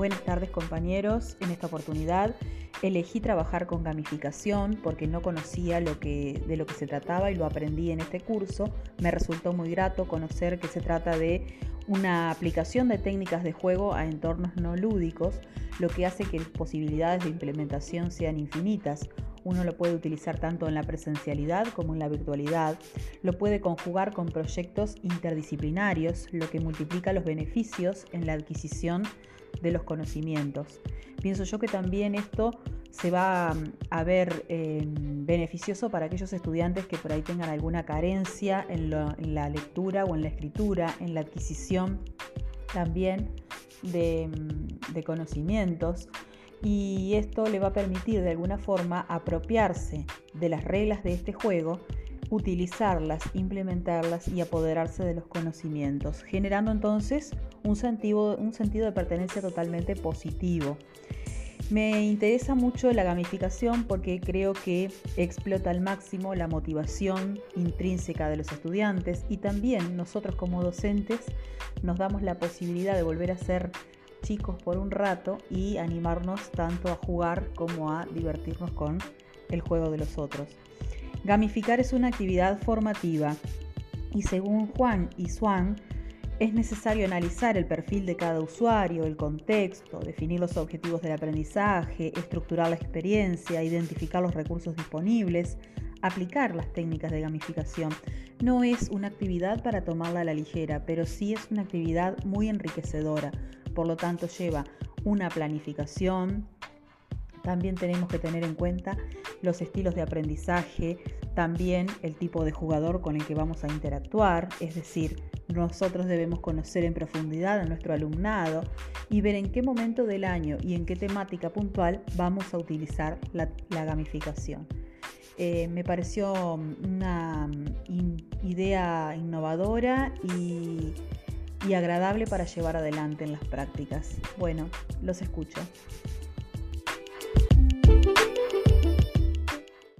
[0.00, 1.36] Buenas tardes compañeros.
[1.40, 2.34] En esta oportunidad
[2.80, 7.90] elegí trabajar con gamificación porque no conocía de lo que se trataba y lo aprendí
[7.90, 8.72] en este curso.
[9.02, 13.92] Me resultó muy grato conocer que se trata de una aplicación de técnicas de juego
[13.92, 15.38] a entornos no lúdicos,
[15.78, 19.06] lo que hace que las posibilidades de implementación sean infinitas.
[19.44, 22.78] Uno lo puede utilizar tanto en la presencialidad como en la virtualidad.
[23.22, 29.02] Lo puede conjugar con proyectos interdisciplinarios, lo que multiplica los beneficios en la adquisición
[29.62, 30.80] de los conocimientos.
[31.22, 32.52] Pienso yo que también esto
[32.90, 33.54] se va
[33.90, 39.48] a ver em, beneficioso para aquellos estudiantes que por ahí tengan alguna carencia en, la
[39.48, 42.00] lectura o en la escritura, en la adquisición
[42.72, 43.30] también
[43.82, 44.28] de,
[44.92, 46.08] de conocimientos
[46.62, 51.32] y esto le va a permitir de alguna forma apropiarse de las reglas de este
[51.32, 51.80] juego,
[52.30, 57.32] utilizarlas, implementarlas y apoderarse de los conocimientos, generando entonces
[57.64, 60.76] un sentido, de pertenencia totalmente positivo.
[61.70, 68.38] Me interesa mucho la gamificación porque creo que explota al máximo la motivación intrínseca de
[68.38, 71.20] los estudiantes y también nosotros como docentes
[71.82, 73.70] nos damos la posibilidad de volver a ser
[74.20, 78.98] chicos por un rato y animarnos tanto a jugar como a divertirnos con
[79.50, 80.48] el juego de los otros.
[81.24, 83.36] Gamificar es una actividad formativa
[84.12, 85.76] y según Juan y Swan,
[86.40, 92.18] es necesario analizar el perfil de cada usuario, el contexto, definir los objetivos del aprendizaje,
[92.18, 95.58] estructurar la experiencia, identificar los recursos disponibles,
[96.00, 97.90] aplicar las técnicas de gamificación.
[98.42, 102.48] No es una actividad para tomarla a la ligera, pero sí es una actividad muy
[102.48, 103.32] enriquecedora.
[103.74, 104.64] Por lo tanto, lleva
[105.04, 106.46] una planificación.
[107.42, 108.96] También tenemos que tener en cuenta
[109.40, 110.98] los estilos de aprendizaje,
[111.34, 116.40] también el tipo de jugador con el que vamos a interactuar, es decir, nosotros debemos
[116.40, 118.62] conocer en profundidad a nuestro alumnado
[119.08, 123.18] y ver en qué momento del año y en qué temática puntual vamos a utilizar
[123.32, 124.66] la, gamificación.
[125.38, 127.50] Eh, me pareció una
[128.42, 130.92] idea innovadora y,
[131.66, 134.16] y agradable para llevar adelante en las prácticas.
[134.38, 134.68] Bueno,
[135.02, 135.60] los escucho.